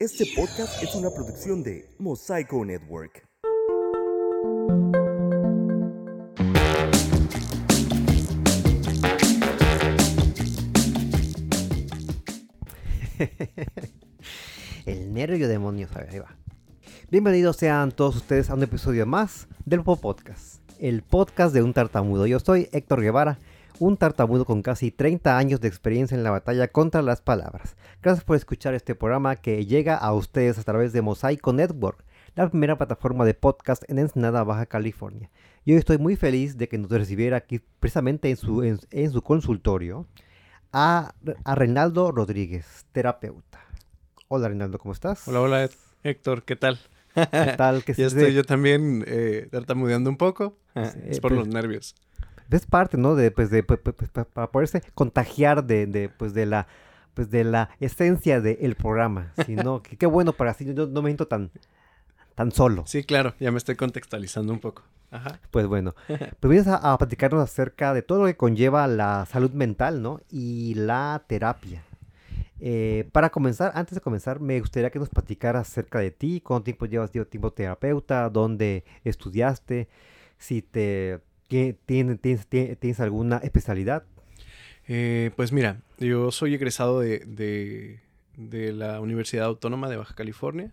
[0.00, 3.26] Este podcast es una producción de Mosaico Network.
[14.86, 16.36] El nervio demonio, ver, ahí va.
[17.10, 21.74] Bienvenidos sean todos ustedes a un episodio más del Pop Podcast, el podcast de un
[21.74, 22.28] tartamudo.
[22.28, 23.40] Yo soy Héctor Guevara,
[23.80, 27.76] un tartamudo con casi 30 años de experiencia en la batalla contra las palabras.
[28.02, 32.04] Gracias por escuchar este programa que llega a ustedes a través de Mosaico Network,
[32.34, 35.30] la primera plataforma de podcast en Ensenada, Baja California.
[35.64, 39.10] Y hoy estoy muy feliz de que nos recibiera aquí precisamente en su, en, en
[39.10, 40.06] su consultorio
[40.72, 43.60] a, a Reinaldo Rodríguez, terapeuta.
[44.28, 45.26] Hola Reinaldo, ¿cómo estás?
[45.28, 45.68] Hola, hola
[46.02, 46.78] Héctor, ¿qué tal?
[47.14, 47.84] ¿Qué tal?
[47.84, 50.58] ¿Qué ya estoy yo también eh, tartamudeando un poco.
[50.74, 51.94] Ah, es eh, por pues, los nervios.
[52.50, 53.14] Es parte, ¿no?
[53.14, 56.66] De, pues, de, pues, pues, para poderse contagiar de, de, pues, de la
[57.14, 59.32] pues de la esencia del programa.
[59.46, 61.50] Si no, que- qué bueno para así yo no me siento tan,
[62.36, 62.84] tan solo.
[62.86, 64.82] Sí, claro, ya me estoy contextualizando un poco.
[65.10, 65.40] Ajá.
[65.50, 69.50] Pues bueno, pues vienes a, a platicarnos acerca de todo lo que conlleva la salud
[69.50, 70.20] mental, ¿no?
[70.30, 71.82] Y la terapia.
[72.60, 76.64] Eh, para comenzar, antes de comenzar, me gustaría que nos platicaras acerca de ti, cuánto
[76.64, 79.88] tiempo llevas tiempo terapeuta, dónde estudiaste,
[80.38, 84.04] si te ti- tienes, tienes, alguna especialidad.
[84.86, 88.00] Eh, pues mira, yo soy egresado de,
[88.36, 90.70] de, la Universidad Autónoma de Baja California.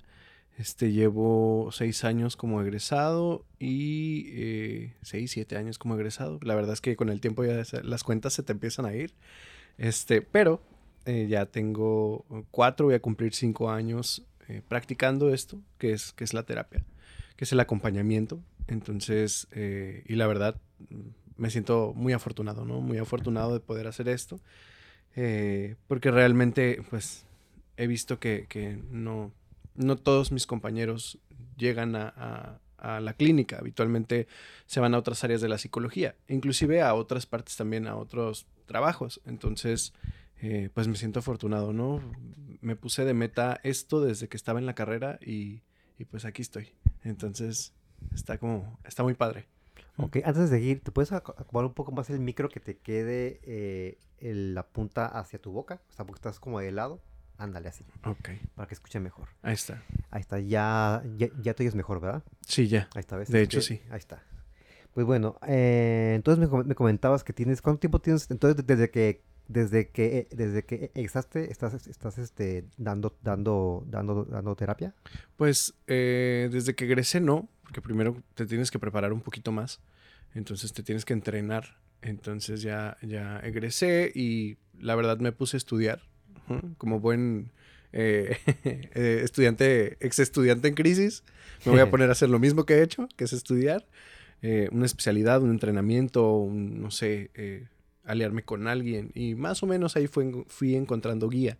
[0.57, 6.39] Este, llevo seis años como egresado y eh, seis, siete años como egresado.
[6.43, 9.13] La verdad es que con el tiempo ya las cuentas se te empiezan a ir.
[9.77, 10.61] Este, pero
[11.05, 14.23] eh, ya tengo cuatro, voy a cumplir cinco años
[14.67, 16.83] practicando esto, que es, que es la terapia,
[17.35, 18.39] que es el acompañamiento.
[18.67, 20.55] Entonces, y la verdad,
[21.37, 22.81] me siento muy afortunado, ¿no?
[22.81, 24.39] Muy afortunado de poder hacer esto.
[25.15, 27.25] eh, porque realmente, pues,
[27.77, 29.31] he visto que, que no,
[29.75, 31.19] no todos mis compañeros
[31.57, 33.57] llegan a, a- a la clínica.
[33.59, 34.27] Habitualmente
[34.65, 38.45] se van a otras áreas de la psicología, inclusive a otras partes también, a otros
[38.65, 39.21] trabajos.
[39.25, 39.93] Entonces,
[40.41, 42.01] eh, pues me siento afortunado, ¿no?
[42.61, 45.61] Me puse de meta esto desde que estaba en la carrera y,
[45.97, 46.73] y pues aquí estoy.
[47.03, 47.73] Entonces,
[48.13, 49.47] está como, está muy padre.
[49.97, 52.77] Ok, antes de seguir, ¿te puedes ac- acomodar un poco más el micro que te
[52.77, 55.81] quede eh, el- la punta hacia tu boca?
[55.89, 57.01] O sea, porque estás como de lado.
[57.37, 59.27] Ándale así, Ok, para que escuche mejor.
[59.41, 59.81] ahí está.
[60.09, 62.23] Ahí está, ya, ya, ya te oyes mejor, ¿verdad?
[62.47, 62.87] Sí, ya.
[62.95, 63.29] Ahí está, ¿ves?
[63.29, 63.81] De hecho, que- sí.
[63.89, 64.23] Ahí está.
[64.93, 68.31] Pues bueno, eh, entonces me, me comentabas que tienes, ¿cuánto tiempo tienes?
[68.31, 74.25] Entonces, desde que, desde que, eh, desde que egresaste, estás, estás, este, dando, dando, dando,
[74.25, 74.93] dando terapia.
[75.37, 79.81] Pues eh, desde que egresé no, porque primero te tienes que preparar un poquito más,
[80.33, 81.77] entonces te tienes que entrenar.
[82.01, 86.01] Entonces ya, ya egresé y la verdad me puse a estudiar,
[86.77, 87.51] como buen
[87.93, 91.23] eh, eh, estudiante, ex estudiante en crisis,
[91.65, 93.87] me voy a poner a hacer lo mismo que he hecho, que es estudiar,
[94.41, 97.65] eh, una especialidad, un entrenamiento, un, no sé, eh,
[98.05, 101.57] aliarme con alguien y más o menos ahí fue, fui encontrando guía.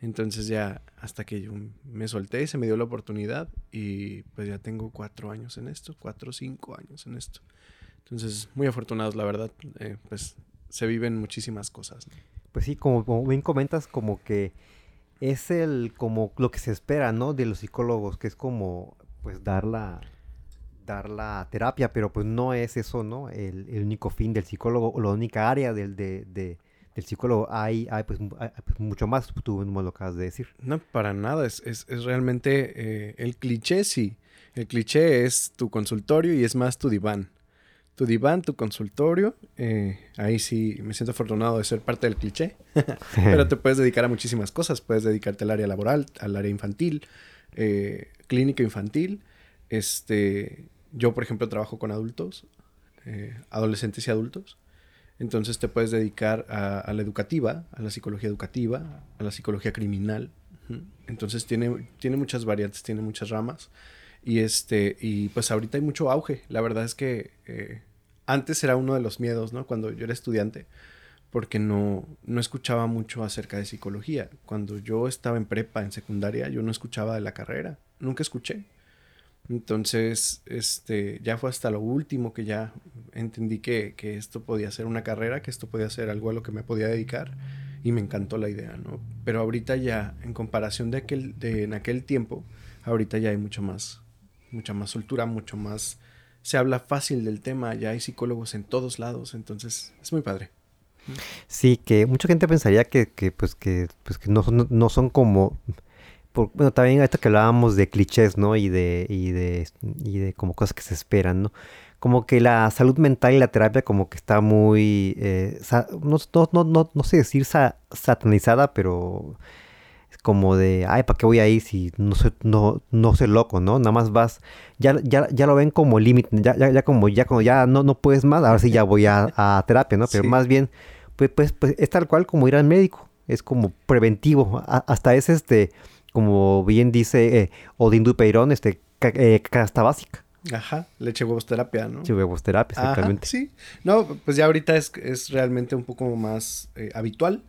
[0.00, 1.52] Entonces ya hasta que yo
[1.84, 5.94] me solté, se me dio la oportunidad y pues ya tengo cuatro años en esto,
[5.98, 7.40] cuatro o cinco años en esto.
[7.98, 9.50] Entonces muy afortunados, la verdad,
[9.80, 10.36] eh, pues
[10.68, 12.06] se viven muchísimas cosas.
[12.52, 14.52] Pues sí, como, como bien comentas, como que
[15.20, 17.34] es el, como lo que se espera, ¿no?
[17.34, 20.00] De los psicólogos, que es como, pues, dar la,
[21.10, 23.28] la terapia, pero pues no es eso, ¿no?
[23.30, 26.56] El, el único fin del psicólogo o la única área del, de, de-
[26.94, 27.46] del psicólogo.
[27.50, 30.48] Hay, hay, pues, hay, pues, mucho más, tú mismo lo acabas de decir.
[30.60, 34.16] No, para nada, es, es, es realmente eh, el cliché, sí.
[34.54, 37.28] El cliché es tu consultorio y es más tu diván.
[37.94, 42.56] Tu diván, tu consultorio, eh, ahí sí me siento afortunado de ser parte del cliché.
[43.14, 44.80] Pero te puedes dedicar a muchísimas cosas.
[44.80, 47.06] Puedes dedicarte al área laboral, al área infantil,
[47.54, 49.20] eh, clínica infantil.
[49.68, 52.46] Este, yo, por ejemplo, trabajo con adultos,
[53.06, 54.58] eh, adolescentes y adultos.
[55.18, 60.30] Entonces te puedes dedicar a, la educativa, a la psicología educativa, a la psicología criminal.
[61.06, 63.70] Entonces tiene, tiene muchas variantes, tiene muchas ramas.
[64.22, 66.42] Y este, y pues ahorita hay mucho auge.
[66.48, 67.82] La verdad es que eh,
[68.26, 69.66] antes era uno de los miedos, ¿no?
[69.66, 70.66] Cuando yo era estudiante
[71.30, 74.30] porque no, no escuchaba mucho acerca de psicología.
[74.46, 78.64] Cuando yo estaba en prepa, en secundaria, yo no escuchaba de la carrera, nunca escuché.
[79.48, 82.74] Entonces, este, ya fue hasta lo último que ya
[83.12, 86.42] entendí que, que esto podía ser una carrera, que esto podía ser algo a lo
[86.42, 87.34] que me podía dedicar
[87.82, 89.00] y me encantó la idea, ¿no?
[89.24, 92.44] Pero ahorita ya, en comparación de aquel, de en aquel tiempo,
[92.84, 94.02] ahorita ya hay mucho más,
[94.50, 95.98] mucha más soltura, mucho más,
[96.42, 100.50] se habla fácil del tema, ya hay psicólogos en todos lados, entonces es muy padre.
[101.46, 105.08] Sí, que mucha gente pensaría que, que, pues, que, pues, que no, son, no son
[105.08, 105.56] como
[106.46, 108.54] por- bueno, también esto que hablábamos de clichés, ¿no?
[108.56, 109.66] Y de, y de,
[110.04, 111.52] y de como cosas que se esperan, ¿no?
[111.98, 115.60] Como que la salud mental y la terapia como que está muy, eh,
[116.00, 119.34] no, no, no, no, no sé decir sa- satanizada, pero
[120.12, 123.58] es como de, ay, ¿para qué voy ahí si no soy, no, no soy loco,
[123.58, 123.80] ¿no?
[123.80, 124.40] Nada más vas,
[124.78, 127.82] ya, ya, ya lo ven como límite, ya, ya, ya como, ya como ya no,
[127.82, 130.06] no puedes más, ahora sí ya voy a, a terapia, ¿no?
[130.06, 130.30] Pero Sí.
[130.30, 130.70] más bien,
[131.16, 135.16] pues, pues, pues es tal cual como ir al médico, es como preventivo, a- hasta
[135.16, 135.72] es este,
[136.12, 141.88] como bien dice eh, Odín Dupeirón, este, ca- eh, casta básica, Ajá, leche huevos terapia,
[141.88, 142.02] ¿no?
[142.14, 143.26] huevos terapia, Ajá, exactamente.
[143.26, 143.50] sí.
[143.84, 147.42] No, pues ya ahorita es, es realmente un poco más eh, habitual.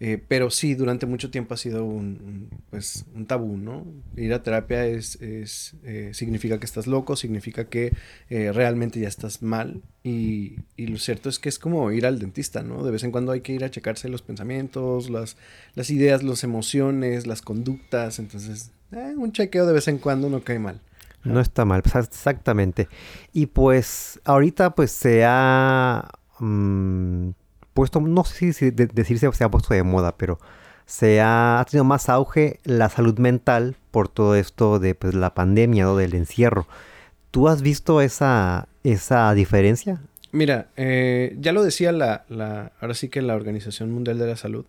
[0.00, 3.84] Eh, pero sí, durante mucho tiempo ha sido un, pues, un tabú, ¿no?
[4.16, 7.92] Ir a terapia es, es eh, significa que estás loco, significa que
[8.30, 9.82] eh, realmente ya estás mal.
[10.04, 12.84] Y, y lo cierto es que es como ir al dentista, ¿no?
[12.84, 15.36] De vez en cuando hay que ir a checarse los pensamientos, las,
[15.74, 18.20] las ideas, las emociones, las conductas.
[18.20, 18.70] Entonces,
[19.16, 20.80] un chequeo de vez en cuando no cae mal.
[21.24, 22.88] No está mal, pues, exactamente.
[23.32, 26.08] Y pues ahorita pues se ha
[26.38, 27.30] mm,
[27.78, 30.38] puesto, no sé si de- decirse se ha puesto de moda, pero
[30.84, 35.34] se ha, ha tenido más auge la salud mental por todo esto de pues, la
[35.34, 35.96] pandemia, ¿no?
[35.96, 36.66] Del encierro.
[37.30, 40.00] ¿Tú has visto esa, esa diferencia?
[40.32, 44.36] Mira, eh, ya lo decía la, la, ahora sí que la Organización Mundial de la
[44.36, 44.64] Salud,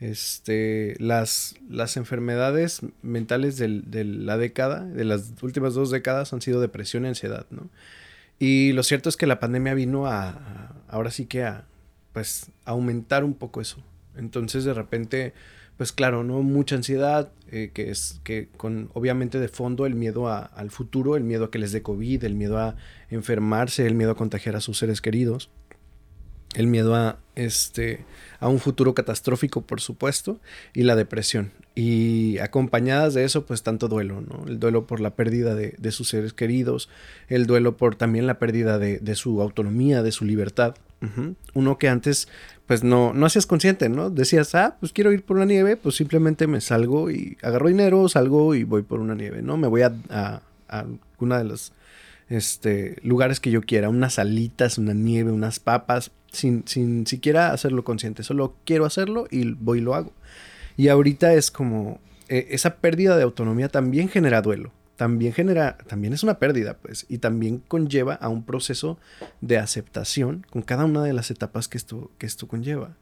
[0.00, 6.60] este, las, las enfermedades mentales de la década, de las últimas dos décadas, han sido
[6.60, 7.68] depresión y ansiedad, ¿no?
[8.38, 11.64] Y lo cierto es que la pandemia vino a, a- ahora sí que a,
[12.18, 13.76] pues, aumentar un poco eso.
[14.16, 15.34] Entonces, de repente,
[15.76, 16.42] pues claro, ¿no?
[16.42, 21.14] Mucha ansiedad, eh, que es que con, obviamente, de fondo el miedo a- al futuro,
[21.14, 22.74] el miedo a que les dé COVID, el miedo a
[23.08, 25.48] enfermarse, el miedo a contagiar a sus seres queridos,
[26.54, 28.04] el miedo a, este,
[28.40, 30.40] a un futuro catastrófico, por supuesto,
[30.74, 31.52] y la depresión.
[31.76, 34.44] Y acompañadas de eso, pues tanto duelo, ¿no?
[34.48, 36.88] El duelo por la pérdida de, de sus seres queridos,
[37.28, 40.74] el duelo por también la pérdida de, de su autonomía, de su libertad.
[41.54, 42.28] Uno que antes,
[42.66, 44.10] pues no, no hacías consciente, ¿no?
[44.10, 48.08] Decías, ah, pues quiero ir por una nieve, pues simplemente me salgo y agarro dinero,
[48.08, 49.56] salgo y voy por una nieve, ¿no?
[49.56, 50.42] Me voy a, a,
[51.18, 51.72] de los
[52.28, 57.84] este, lugares que yo quiera, unas alitas, una nieve, unas papas, sin, sin siquiera hacerlo
[57.84, 60.12] consciente, solo quiero hacerlo y voy y lo hago.
[60.76, 66.12] Y ahorita es como, eh, esa pérdida de autonomía también genera duelo, también genera, también
[66.12, 68.98] es una pérdida, pues, y también conlleva a un proceso
[69.40, 72.96] de aceptación con cada una de las etapas que esto, que esto conlleva.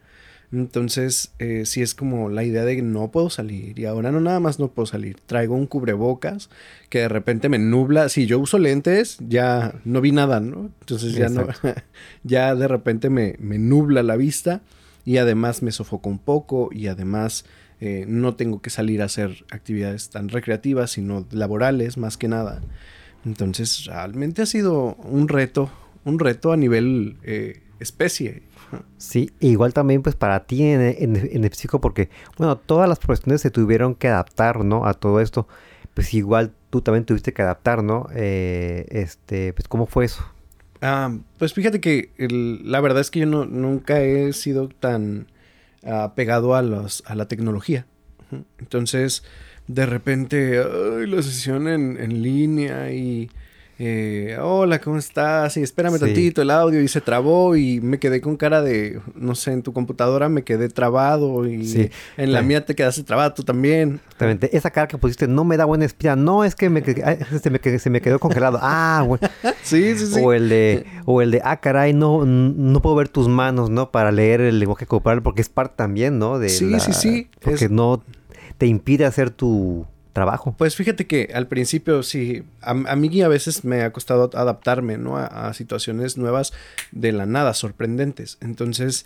[0.53, 3.79] Entonces, eh, sí es como la idea de que no puedo salir.
[3.79, 5.17] Y ahora no nada más no puedo salir.
[5.25, 6.51] Traigo un cubrebocas
[6.91, 8.11] que de repente me nubla.
[8.11, 10.71] Si yo uso lentes, ya no vi nada, ¿no?
[10.81, 11.49] Entonces ya no.
[12.25, 14.61] ya de repente me, me nubla la vista.
[15.07, 16.69] Y además me sofoco un poco.
[16.71, 17.47] Y además
[17.81, 22.63] eh, no tengo que salir a hacer actividades tan recreativas, sino laborales más que nada.
[23.25, 25.71] Entonces, realmente ha sido un reto.
[26.05, 28.43] Un reto a nivel eh, especie.
[28.97, 32.09] Sí, igual también pues para ti en, en, en el psico, porque
[32.39, 34.87] bueno, todas las profesiones se tuvieron que adaptar, ¿no?
[34.87, 35.47] A todo esto,
[35.95, 38.09] pues igual tú también tuviste que adaptar, ¿no?
[38.15, 40.25] Eh, este, pues ¿cómo fue eso?
[40.81, 45.27] Ah, pues fíjate que el- la verdad es que yo no, nunca he sido tan
[45.85, 47.87] ah, pegado a, los, a la tecnología.
[48.59, 49.23] Entonces,
[49.67, 50.63] de repente,
[51.07, 53.31] la sesión en, en línea y...
[53.79, 55.57] eh, hola, ¿cómo estás?
[55.59, 56.01] Y espérame Sí.
[56.01, 59.63] tantito el audio y se trabó y me quedé con cara de, no sé, en
[59.63, 64.01] tu computadora me quedé trabado y Sí, en la mía te quedaste trabado tú también.
[64.07, 67.51] Exactamente, esa cara que pusiste no me da buena espina, no, es que me, se,
[67.51, 69.29] me, se me quedó congelado, ah, bueno.
[69.63, 70.21] Sí, sí, sí.
[70.23, 73.91] O el de, o el de, ah, caray, no, no puedo ver tus manos, ¿no?
[73.91, 76.39] Para leer el lenguaje corporal, porque es parte también, ¿no?
[76.39, 78.03] De Sí, la- sí, sí, Porque es- no
[78.59, 79.87] te impide hacer tu
[80.17, 80.55] trabajo.
[80.57, 85.19] Pues fíjate que al principio sí, a, mí a veces me ha costado adaptarme, ¿no?
[85.19, 86.55] A situaciones nuevas
[86.91, 88.39] de la nada, sorprendentes.
[88.41, 89.05] Entonces,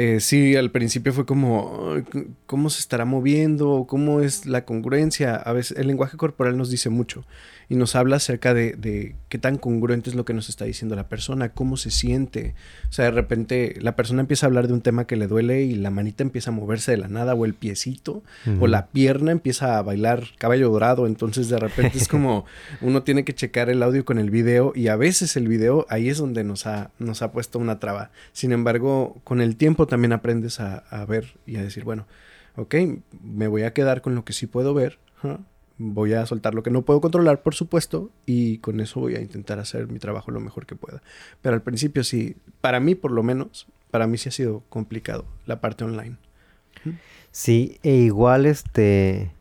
[0.00, 3.84] eh, sí, al principio fue como, "Ay, c- ¿cómo se estará moviendo?
[3.88, 5.34] ¿Cómo es la congruencia?
[5.34, 7.24] A veces el lenguaje corporal nos dice mucho
[7.68, 10.94] y nos habla acerca de, de qué tan congruente es lo que nos está diciendo
[10.96, 12.54] la persona, cómo se siente.
[12.88, 15.64] O sea, de repente la persona empieza a hablar de un tema que le duele
[15.64, 18.22] y la manita empieza a moverse de la nada o el piecito
[18.60, 22.46] o la pierna empieza a bailar caballo dorado, entonces de repente es como
[22.80, 26.08] uno tiene que checar el audio con el video y a veces el video ahí
[26.08, 28.10] es donde nos ha, nos ha puesto una traba.
[28.32, 32.06] Sin embargo, con el tiempo también aprendes a, ver y a decir, bueno,
[32.56, 32.74] ok,
[33.22, 34.98] me voy a quedar con lo que sí puedo ver,
[35.78, 39.20] voy a soltar lo que no puedo controlar, por supuesto, y con eso voy a
[39.20, 41.02] intentar hacer mi trabajo lo mejor que pueda.
[41.42, 45.24] Pero al principio sí, para mí por lo menos, para mí sí ha sido complicado
[45.46, 46.16] la parte online.
[47.32, 49.32] Sí, e igual este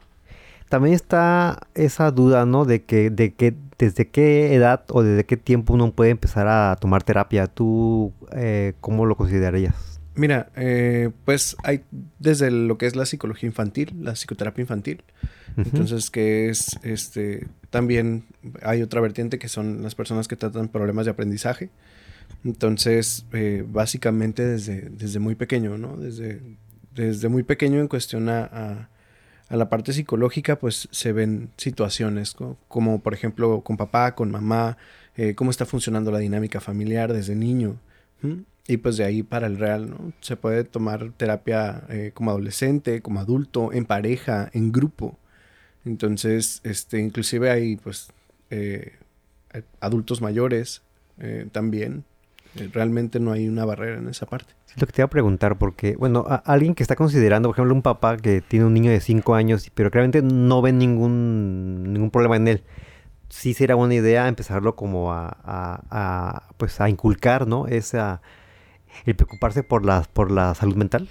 [0.69, 2.65] también está esa duda, ¿no?
[2.65, 6.75] De que, de que desde qué edad o desde qué tiempo uno puede empezar a
[6.79, 7.47] tomar terapia.
[7.47, 9.75] ¿Tú eh, cómo lo considerarías?
[10.17, 11.83] Mira, eh, pues hay
[12.19, 15.03] desde lo que es la psicología infantil, la psicoterapia infantil.
[15.55, 18.25] Entonces, que es este también
[18.61, 21.69] hay otra vertiente que son las personas que tratan problemas de aprendizaje.
[22.43, 25.97] Entonces, eh, básicamente desde, desde muy pequeño, ¿no?
[25.97, 26.41] Desde,
[26.93, 28.89] desde muy pequeño en cuestión a,
[29.49, 32.35] a la parte psicológica, pues se ven situaciones,
[32.67, 34.77] como por ejemplo con papá, con mamá,
[35.15, 37.77] eh, cómo está funcionando la dinámica familiar desde niño.
[38.67, 40.13] Y pues de ahí para el real, ¿no?
[40.19, 45.17] Se puede tomar terapia eh, como adolescente, como adulto, en pareja, en grupo.
[45.85, 48.11] Entonces, este, inclusive hay pues
[48.49, 48.93] eh,
[49.79, 50.83] adultos mayores
[51.51, 52.03] también.
[52.73, 55.95] realmente no hay una barrera en esa parte lo que te iba a preguntar, porque,
[55.95, 59.33] bueno, alguien que está considerando, por ejemplo, un papá que tiene un niño de 5
[59.33, 62.63] años, pero claramente no ve ningún, ningún problema en él,
[63.29, 67.67] sí sería buena idea empezarlo como a, pues a inculcar, ¿no?
[67.67, 68.21] Esa,
[69.05, 71.09] el preocuparse por la, por la salud mental.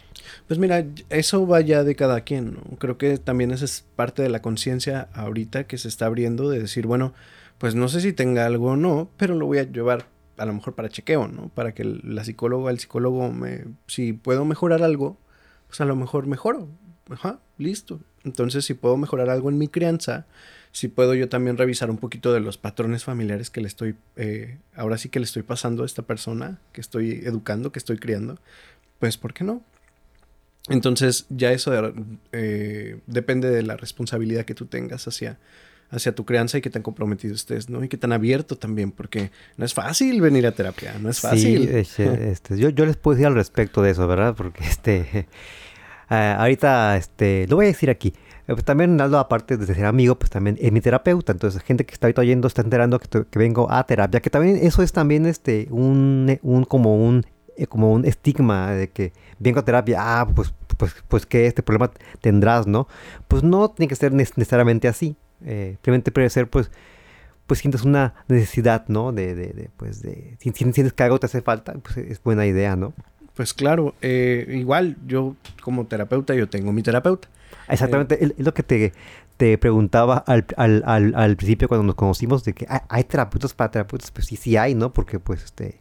[0.49, 2.79] Pues mira, eso va ya de cada quien, ¿no?
[2.79, 6.61] Creo que también esa es parte de la conciencia ahorita que se está abriendo de
[6.61, 7.15] decir, bueno,
[7.59, 10.53] pues no sé si tenga algo o no, pero lo voy a llevar a lo
[10.53, 11.49] mejor para chequeo, ¿no?
[11.49, 15.19] Para que la psicóloga, el psicólogo, me, si puedo mejorar algo,
[15.69, 16.69] pues a lo mejor mejoro.
[17.11, 18.01] Ajá, listo.
[18.27, 20.27] Entonces, si puedo mejorar algo en mi crianza,
[20.73, 24.59] si puedo yo también revisar un poquito de los patrones familiares que le estoy, eh,
[24.75, 28.39] ahora sí que le estoy pasando a esta persona, que estoy educando, que estoy criando,
[28.99, 29.63] pues, ¿por qué no?
[30.69, 31.73] Entonces, ya eso
[32.33, 35.39] eh, depende de la responsabilidad que tú tengas hacia,
[35.91, 37.85] hacia tu crianza y qué tan comprometido estés, ¿no?
[37.85, 41.69] Y qué tan abierto también, porque no es fácil venir a terapia, no es fácil.
[41.69, 44.35] Sí, este, este, yo, yo les puedo decir al respecto de eso, ¿verdad?
[44.37, 45.29] Porque este,
[46.09, 48.15] ahorita, este, lo voy a decir aquí.
[48.49, 51.33] Eh, pues también Aldo, aparte de ser amigo, pues también es mi terapeuta.
[51.33, 54.21] Entonces, gente que está ahorita oyendo está enterando que, vengo a terapia.
[54.21, 57.25] Que también eso es también este un, un como un
[57.57, 61.63] eh, como un estigma de que vengo a terapia, ah, pues, pues, pues que este
[61.63, 62.87] problema tendrás, ¿no?
[63.29, 65.17] Pues no tiene que ser necesariamente así.
[65.45, 66.71] Eh, simplemente puede ser, pues,
[67.47, 69.13] pues sientes una necesidad, ¿no?
[69.13, 72.77] De, de, pues, de, si, sientes que algo te hace falta, pues es buena idea,
[72.77, 72.93] ¿no?
[73.37, 77.29] Pues claro, eh, igual yo como terapeuta, yo tengo mi terapeuta.
[77.69, 78.95] Exactamente, es lo que te,
[79.37, 83.71] te preguntaba al, al, al, al, principio cuando nos conocimos, de que hay, terapeutas para
[83.71, 84.93] terapeutas, pues sí, sí hay, ¿no?
[84.93, 85.79] Porque pues este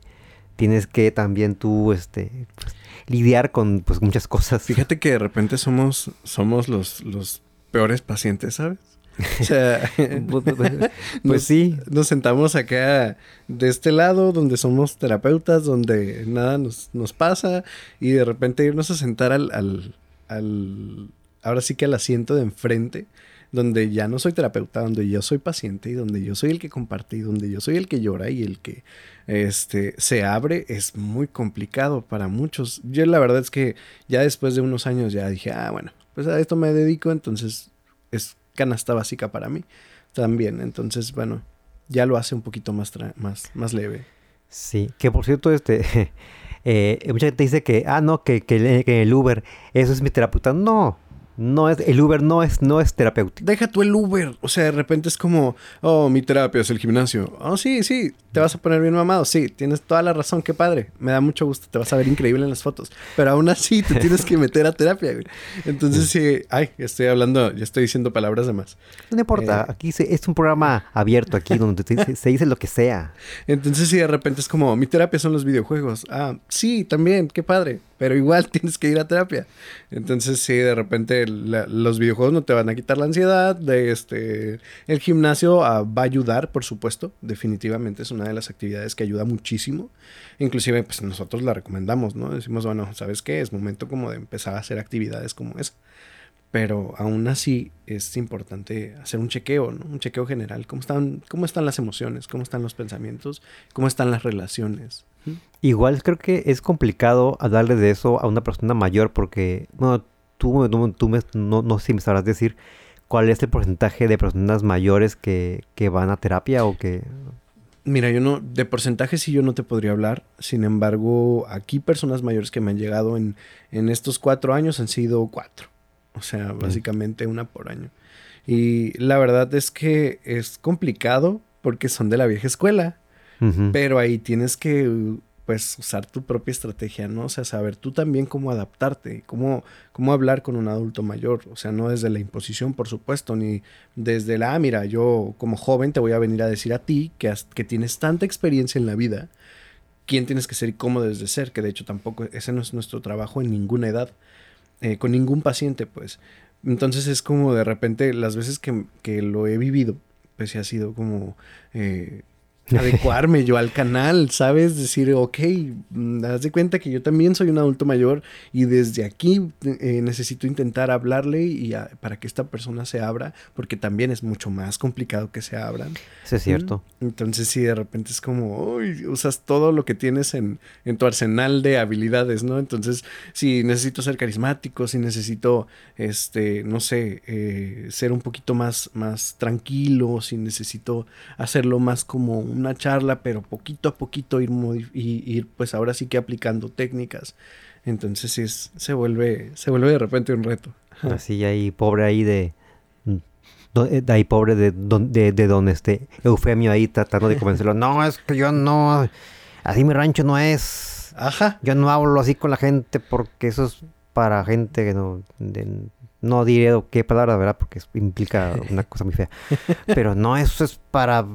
[0.58, 2.76] tienes que también tú este pues,
[3.08, 4.62] lidiar con pues muchas cosas.
[4.64, 8.80] Fíjate que de repente somos, somos los, los peores pacientes, ¿sabes?
[9.40, 10.92] O sea, pues, pues, pues,
[11.24, 11.78] pues sí.
[11.90, 13.18] Nos sentamos acá
[13.48, 17.64] de este lado, donde somos terapeutas, donde nada nos, nos pasa,
[18.00, 19.96] y de repente irnos a sentar al, al,
[20.28, 21.10] al,
[21.42, 23.06] ahora sí que al asiento de enfrente,
[23.52, 26.70] donde ya no soy terapeuta, donde yo soy paciente y donde yo soy el que
[26.70, 28.84] comparte y donde yo soy el que llora y el que
[29.28, 32.82] este, se abre, es muy complicado para muchos.
[32.84, 33.76] Yo la verdad es que
[34.08, 37.72] ya después de unos años ya dije, ah, bueno, pues a esto me dedico, entonces
[38.12, 39.64] es canasta básica para mí
[40.14, 40.62] también.
[40.62, 41.42] Entonces, bueno,
[41.88, 44.06] ya lo hace un poquito más, más, más leve.
[44.50, 46.12] Sí, que por cierto, este,
[46.66, 49.44] eh, mucha gente dice que, ah, no, que, que, que el Uber,
[49.74, 50.54] eso es mi terapeuta.
[50.54, 50.98] No,
[51.38, 53.46] no es, el Uber no es, no es terapéutico.
[53.46, 54.38] Deja tú el Uber.
[54.42, 57.36] O sea, de repente es como, oh, mi terapia es el gimnasio.
[57.40, 59.26] Oh, sí, sí, te vas a poner bien mamado.
[59.26, 60.92] Sí, tienes toda la razón, qué padre.
[61.00, 62.92] Me da mucho gusto, te vas a ver increíble en las fotos.
[63.16, 65.26] Pero aún así te tienes que meter a terapia, güey.
[65.66, 68.78] Entonces, sí, ay, estoy hablando, ya estoy diciendo palabras de más.
[69.12, 71.84] No importa, eh, aquí es un programa abierto aquí donde
[72.16, 73.14] se, dice lo que sea.
[73.48, 76.06] Entonces, sí, de repente es como, mi terapia son los videojuegos.
[76.10, 79.48] Ah, sí, también, qué padre pero igual tienes que ir a terapia.
[79.92, 83.70] Entonces, sí, de repente los videojuegos no te van a quitar la ansiedad.
[83.70, 87.12] Este, el gimnasio ah, va a ayudar, por supuesto.
[87.22, 89.90] Definitivamente es una de las actividades que ayuda muchísimo.
[90.40, 92.30] Inclusive, pues nosotros la recomendamos, ¿no?
[92.30, 93.42] Decimos, bueno, ¿sabes qué?
[93.42, 95.74] Es momento como de empezar a hacer actividades como esa.
[96.52, 99.86] Pero aún así es importante hacer un chequeo, ¿no?
[99.86, 100.68] Un chequeo general.
[100.68, 102.28] ¿Cómo están, cómo están las emociones?
[102.28, 103.42] ¿Cómo están los pensamientos?
[103.74, 105.06] ¿Cómo están las relaciones?
[105.62, 110.04] Igual creo que es complicado hablarle de eso a una persona mayor porque, bueno,
[110.38, 112.56] tú, tú no, no sé si me sabrás decir
[113.08, 117.04] cuál es el porcentaje de personas mayores que, que van a terapia o que...
[117.84, 120.24] Mira, yo no, de porcentaje sí yo no te podría hablar.
[120.40, 123.36] Sin embargo, aquí personas mayores que me han llegado en,
[123.72, 125.68] en estos cuatro años han sido cuatro.
[126.14, 127.90] O sea, básicamente una por año.
[128.48, 132.98] Y la verdad es que es complicado porque son de la vieja escuela.
[133.72, 137.26] Pero ahí tienes que pues usar tu propia estrategia, ¿no?
[137.26, 141.56] O sea, saber tú también cómo adaptarte, cómo, cómo hablar con un adulto mayor, o
[141.56, 143.62] sea, no desde la imposición, por supuesto, ni
[143.96, 147.12] desde la, ah, mira, yo como joven te voy a venir a decir a ti
[147.20, 149.30] que, que tienes tanta experiencia en la vida,
[150.08, 152.62] quién tienes que ser y cómo debes de ser, que de hecho tampoco, ese no
[152.62, 154.10] es nuestro trabajo en ninguna edad,
[154.82, 156.20] eh, con ningún paciente, pues.
[156.66, 159.96] Entonces es como de repente las veces que, que lo he vivido,
[160.38, 161.38] pues ha sido como...
[161.76, 162.24] Eh,
[162.78, 164.76] adecuarme yo al canal, ¿sabes?
[164.76, 165.38] Decir, ok,
[165.92, 170.02] mm, haz de cuenta que yo también soy un adulto mayor y desde aquí eh,
[170.02, 174.78] necesito intentar hablarle y para que esta persona se abra, porque también es mucho más
[174.78, 175.94] complicado que se abran.
[176.24, 176.84] Eso es cierto.
[177.02, 181.06] Entonces, sí, de repente es como, uy, usas todo lo que tienes en, en tu
[181.06, 182.58] arsenal de habilidades, ¿no?
[182.58, 183.04] Entonces,
[183.34, 185.68] si necesito ser carismático, si necesito,
[185.98, 191.06] este, no sé, eh, ser un poquito más, más tranquilo, si necesito
[191.38, 194.50] hacerlo más como una charla, pero poquito a poquito ir,
[194.94, 197.36] ir pues ahora sí que aplicando técnicas.
[197.86, 200.74] Entonces es, se vuelve, se vuelve de repente un reto.
[201.02, 202.54] Así ahí, pobre ahí de,
[203.74, 207.74] de ahí pobre de, de, de don este Eufemio ahí tratando de convencerlo.
[207.74, 209.08] No, es que yo no,
[209.64, 211.14] así mi rancho no es.
[211.18, 211.60] Ajá.
[211.62, 213.84] Yo no hablo así con la gente porque eso es
[214.14, 215.22] para gente que no,
[216.22, 217.58] no diré qué palabra, ¿verdad?
[217.60, 219.30] Porque implica una cosa muy fea.
[219.86, 221.26] Pero no, eso es para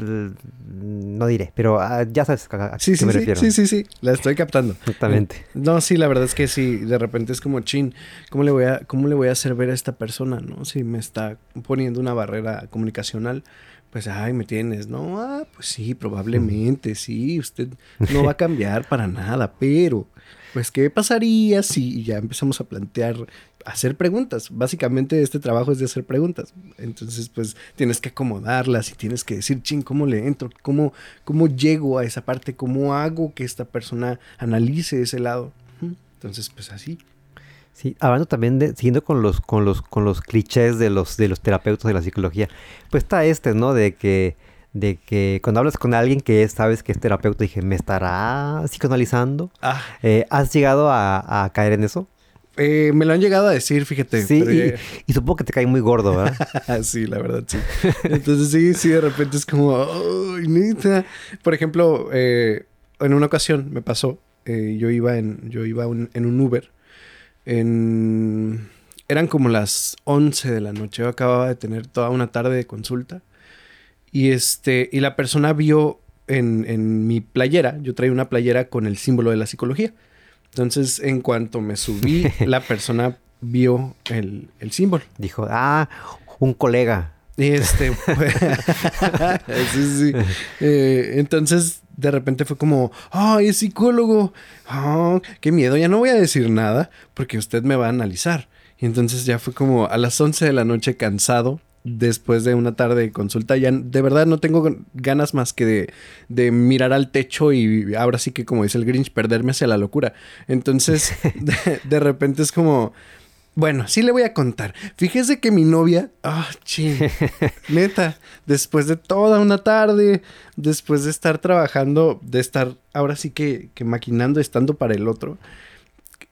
[0.00, 3.40] no diré, pero ah, ya sabes a, sí, qué sí, me sí, refiero.
[3.40, 4.72] Sí, sí, sí, la estoy captando.
[4.80, 5.44] Exactamente.
[5.54, 7.94] No, sí, la verdad es que sí, de repente es como chin,
[8.30, 10.64] ¿cómo le voy a, cómo le voy a hacer ver a esta persona, no?
[10.64, 13.44] Si me está poniendo una barrera comunicacional,
[13.90, 15.20] pues, ay, me tienes, ¿no?
[15.20, 17.68] Ah, pues sí, probablemente, sí, usted
[18.12, 20.06] no va a cambiar para nada, pero,
[20.52, 23.26] pues, ¿qué pasaría si ya empezamos a plantear
[23.64, 24.48] hacer preguntas.
[24.50, 26.52] Básicamente este trabajo es de hacer preguntas.
[26.78, 30.50] Entonces, pues tienes que acomodarlas y tienes que decir, ching, ¿cómo le entro?
[30.62, 30.92] ¿Cómo,
[31.24, 32.54] ¿Cómo llego a esa parte?
[32.54, 35.52] ¿Cómo hago que esta persona analice ese lado?
[36.14, 36.98] Entonces, pues así.
[37.72, 41.28] Sí, hablando también de, siguiendo con los, con los, con los clichés de los, de
[41.28, 42.48] los terapeutas de la psicología,
[42.90, 43.72] pues está este, ¿no?
[43.72, 44.36] De que,
[44.74, 49.50] de que cuando hablas con alguien que sabes que es terapeuta, dije, ¿me estará psicoanalizando?
[49.62, 49.80] Ah.
[50.02, 52.06] Eh, ¿Has llegado a, a caer en eso?
[52.62, 54.20] Eh, me lo han llegado a decir, fíjate.
[54.20, 54.44] Sí,
[55.06, 56.82] y, supongo que te cae muy gordo, ¿verdad?
[56.82, 57.56] sí, la verdad, sí.
[58.04, 59.86] Entonces sí, sí, de repente es como.
[61.42, 62.66] Por ejemplo, eh,
[63.00, 66.70] en una ocasión me pasó, eh, yo iba en, yo iba en un Uber,
[67.46, 68.68] en...
[69.08, 72.66] Eran como las 11 de la noche, yo acababa de tener toda una tarde de
[72.66, 73.22] consulta
[74.12, 78.86] y este, y la persona vio en, en mi playera, yo traía una playera con
[78.86, 79.94] el símbolo de la psicología.
[80.50, 85.04] Entonces, en cuanto me subí, la persona vio el, símbolo.
[85.18, 85.88] Dijo, ah,
[86.38, 87.14] un colega.
[87.36, 87.92] Este,
[89.72, 90.12] sí, sí.
[90.60, 94.32] Eh, entonces, de repente fue como, ay, es psicólogo.
[94.70, 98.48] Oh, qué miedo, ya no voy a decir nada porque usted me va a analizar.
[98.78, 102.76] Y entonces ya fue como a las 11 de la noche cansado, después de una
[102.76, 105.92] tarde de consulta, ya de verdad no tengo ganas más que
[106.28, 109.78] de, mirar al techo y ahora sí que, como dice el Grinch, perderme hacia la
[109.78, 110.12] locura.
[110.48, 111.14] Entonces,
[111.84, 112.92] de, repente es como,
[113.54, 114.74] bueno, sí le voy a contar.
[114.96, 116.98] Fíjese que mi novia, ah, ching,
[117.68, 120.22] neta, después de toda una tarde,
[120.56, 125.38] después de estar trabajando, de estar ahora sí que, que maquinando, estando para el otro,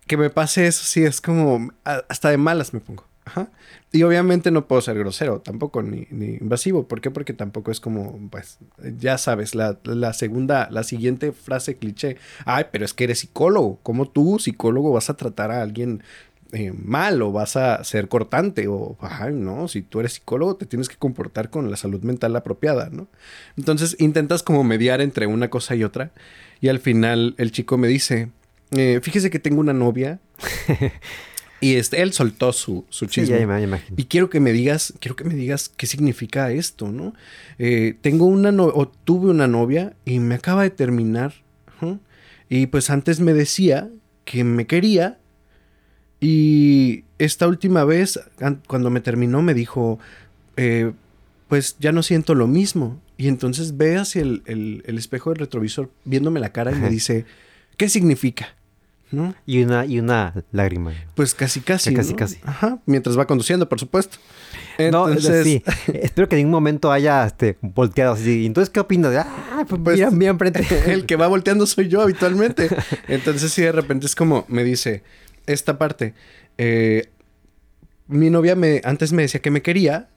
[0.06, 3.04] que me pase eso, sí, es como, hasta de malas me pongo.
[3.92, 6.86] Y obviamente no puedo ser grosero tampoco, ni, ni, invasivo.
[6.86, 7.10] ¿Por qué?
[7.10, 8.58] Porque tampoco es como, pues,
[8.98, 12.16] ya sabes, la, la, segunda, la siguiente frase cliché.
[12.44, 13.78] Ay, pero es que eres psicólogo.
[13.82, 16.02] ¿Cómo tú, psicólogo, vas a tratar a alguien
[16.52, 18.68] eh, mal o vas a ser cortante?
[18.68, 22.36] O, ay, no, si tú eres psicólogo te tienes que comportar con la salud mental
[22.36, 23.08] apropiada, ¿no?
[23.56, 26.12] Entonces intentas como mediar entre una cosa y otra.
[26.60, 28.30] Y al final el chico me dice,
[28.72, 30.20] eh, fíjese que tengo una novia.
[31.60, 33.46] Y este, él soltó su, su chisme.
[33.96, 37.14] y quiero que me digas, quiero que me digas qué significa esto, ¿no?
[37.58, 41.34] Eh, tengo una no o tuve una novia y me acaba de terminar.
[42.50, 43.90] Y pues antes me decía
[44.24, 45.18] que me quería.
[46.20, 48.18] Y esta última vez,
[48.66, 49.98] cuando me terminó, me dijo,
[50.56, 50.92] eh,
[51.48, 53.00] pues ya no siento lo mismo.
[53.16, 57.26] Y entonces ve hacia el, el espejo del retrovisor viéndome la cara y me dice,
[57.76, 58.54] ¿qué significa?
[59.46, 60.92] Y una, y una lágrima.
[61.14, 61.94] Pues casi, casi.
[61.94, 62.38] Casi, casi.
[62.44, 62.78] Ajá.
[62.84, 64.18] Mientras va conduciendo, por supuesto.
[64.76, 65.44] Entonces...
[65.44, 65.62] sí.
[65.92, 68.44] Espero que en ningún momento haya este, volteado así.
[68.44, 69.14] Entonces, ¿qué opinas?
[69.16, 70.66] Ah, pues, pues mira, mira enfrente.
[70.92, 72.68] El que va volteando soy yo habitualmente.
[73.08, 75.02] Entonces, sí, de repente es como me dice
[75.46, 76.14] esta parte.
[76.58, 77.10] Eh,
[78.06, 80.10] mi novia me, antes me decía que me quería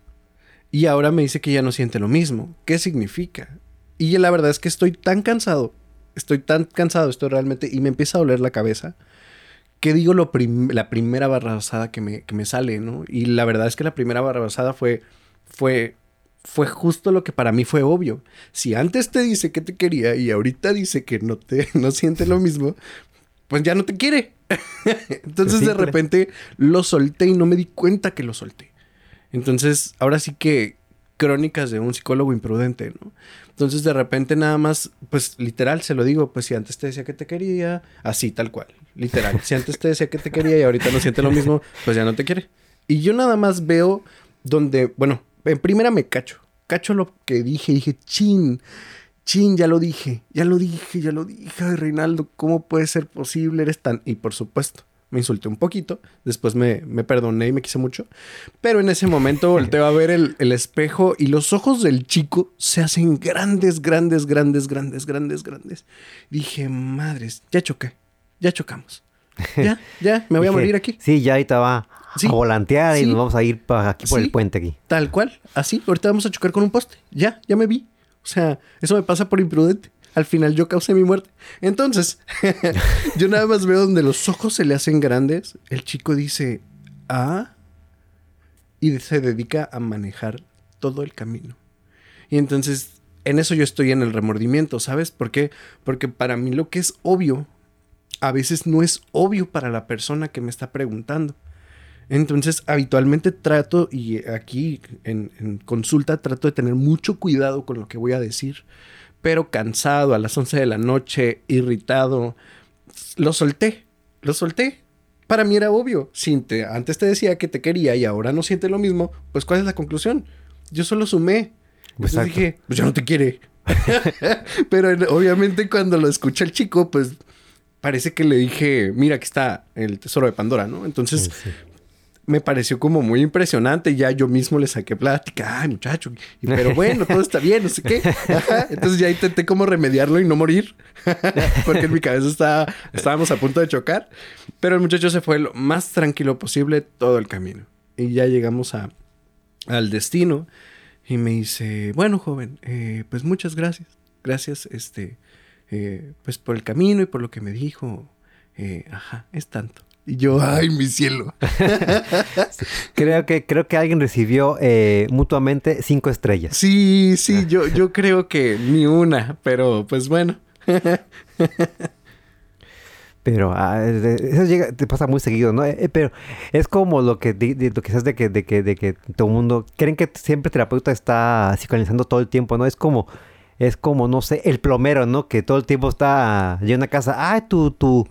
[0.69, 2.55] y ahora me dice que ya no siente lo mismo.
[2.65, 3.57] ¿Qué significa?
[3.97, 5.73] Y la verdad es que estoy tan cansado
[6.15, 8.95] estoy tan cansado, estoy realmente, y me empieza a doler la cabeza,
[9.79, 13.03] que digo lo prim- la primera barrabasada que me, que me sale, ¿no?
[13.07, 15.01] Y la verdad es que la primera barrabasada fue,
[15.45, 15.95] fue,
[16.43, 18.21] fue justo lo que para mí fue obvio.
[18.51, 22.25] Si antes te dice que te quería y ahorita dice que no te, no siente
[22.25, 22.75] lo mismo,
[23.47, 24.33] pues ya no te quiere.
[25.23, 28.71] Entonces de repente lo solté y no me di cuenta que lo solté.
[29.31, 30.75] Entonces, ahora sí que
[31.21, 33.11] crónicas de un psicólogo imprudente, ¿no?
[33.49, 37.03] Entonces, de repente nada más, pues literal se lo digo, pues si antes te decía
[37.03, 39.39] que te quería, así tal cual, literal.
[39.43, 42.05] Si antes te decía que te quería y ahorita no siente lo mismo, pues ya
[42.05, 42.49] no te quiere.
[42.87, 44.03] Y yo nada más veo
[44.43, 48.59] donde, bueno, en primera me cacho, cacho lo que dije, dije, chin,
[49.23, 53.05] chin, ya lo dije, ya lo dije, ya lo dije, ay, Reinaldo, ¿cómo puede ser
[53.05, 53.61] posible?
[53.61, 54.01] Eres tan...
[54.05, 58.07] Y por supuesto, me insulté un poquito, después me, me perdoné y me quise mucho,
[58.61, 62.53] pero en ese momento volteo a ver el, el espejo y los ojos del chico
[62.57, 65.85] se hacen grandes, grandes, grandes, grandes, grandes, grandes.
[66.29, 67.93] Dije, madres, ya choqué,
[68.39, 69.03] ya chocamos.
[69.57, 70.97] Ya, ya, me voy a morir aquí.
[70.99, 74.19] Sí, ya ahorita va Sí, a volantear y nos vamos a ir para aquí por
[74.19, 74.25] Sí.
[74.25, 74.75] el puente aquí.
[74.87, 75.81] Tal cual, así.
[75.87, 76.97] Ahorita vamos a chocar con un poste.
[77.09, 77.87] Ya, ya me vi.
[78.21, 79.89] O sea, eso me pasa por imprudente.
[80.13, 81.29] Al final yo causé mi muerte.
[81.61, 82.19] Entonces,
[83.17, 85.57] yo nada más veo donde los ojos se le hacen grandes.
[85.69, 86.61] El chico dice,
[87.07, 87.53] ah,
[88.79, 90.43] y se dedica a manejar
[90.79, 91.55] todo el camino.
[92.29, 95.11] Y entonces, en eso yo estoy en el remordimiento, ¿sabes?
[95.11, 95.51] ¿Por qué?
[95.83, 97.47] Porque para mí lo que es obvio,
[98.19, 101.35] a veces no es obvio para la persona que me está preguntando.
[102.09, 107.87] Entonces, habitualmente trato, y aquí en, en consulta trato de tener mucho cuidado con lo
[107.87, 108.65] que voy a decir,
[109.21, 112.35] pero cansado a las 11 de la noche, irritado,
[113.17, 113.85] lo solté,
[114.21, 114.81] lo solté.
[115.27, 116.09] Para mí era obvio.
[116.13, 119.45] Si te- antes te decía que te quería y ahora no siente lo mismo, pues
[119.45, 120.25] ¿cuál es la conclusión?
[120.71, 121.53] Yo solo sumé.
[121.91, 122.23] Entonces Exacto.
[122.39, 123.39] dije, pues ya no te quiere.
[124.69, 127.13] pero en- obviamente cuando lo escucha el chico, pues
[127.79, 130.85] parece que le dije, mira, aquí está el tesoro de Pandora, ¿no?
[130.85, 131.49] Entonces Sí, sí.
[132.25, 133.95] Me pareció como muy impresionante.
[133.95, 135.61] Ya yo mismo le saqué plática.
[135.61, 136.11] Ay, muchacho.
[136.41, 138.01] y- pero bueno, todo está bien, no sé qué.
[138.05, 138.67] Ajá.
[138.69, 140.75] Entonces ya intenté como remediarlo y no morir.
[141.65, 144.09] Porque en mi cabeza estaba, estábamos a punto de chocar.
[144.59, 147.65] Pero el muchacho se fue lo más tranquilo posible todo el camino.
[147.97, 148.89] Y ya llegamos a,
[149.67, 150.47] al destino.
[151.07, 153.87] Y me dice, bueno, joven, eh, pues muchas gracias.
[154.23, 155.17] Gracias, este,
[155.71, 158.07] eh, pues por el camino y por lo que me dijo.
[158.55, 159.81] Eh, ajá, es tanto.
[160.05, 161.33] Y yo, ay, mi cielo.
[162.95, 166.57] Creo que, creo que alguien recibió eh, mutuamente cinco estrellas.
[166.57, 170.37] Sí, sí, yo, yo creo que ni una, pero pues bueno.
[173.23, 175.63] Pero ah, eso llega, te pasa muy seguido, ¿no?
[175.63, 176.11] Eh, pero
[176.53, 179.27] es como lo que, di- di- lo que de que, de que, de que todo
[179.27, 182.65] el mundo creen que siempre el terapeuta está psicoanalizando todo el tiempo, ¿no?
[182.65, 183.05] Es como,
[183.59, 185.27] es como, no sé, el plomero, ¿no?
[185.27, 188.07] Que todo el tiempo está llega a una casa, ah, tu, tu,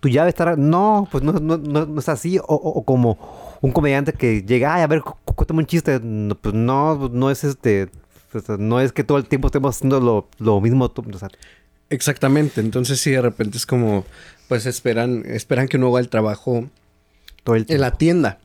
[0.00, 0.56] tu llave está, ra-".
[0.56, 3.18] no, pues no, no, no, no es así, o, o- o como
[3.60, 7.30] un comediante que llega, ay, a ver, cu- cuéntame un chiste, no, pues no, no
[7.30, 7.88] es este,
[8.58, 11.28] no es que todo el tiempo estemos haciendo lo, lo mismo, tú- o sea,
[11.90, 12.60] Exactamente.
[12.60, 14.04] Entonces sí, de repente es como,
[14.46, 16.64] pues esperan, esperan que uno haga el trabajo
[17.44, 18.40] todo el en la tienda.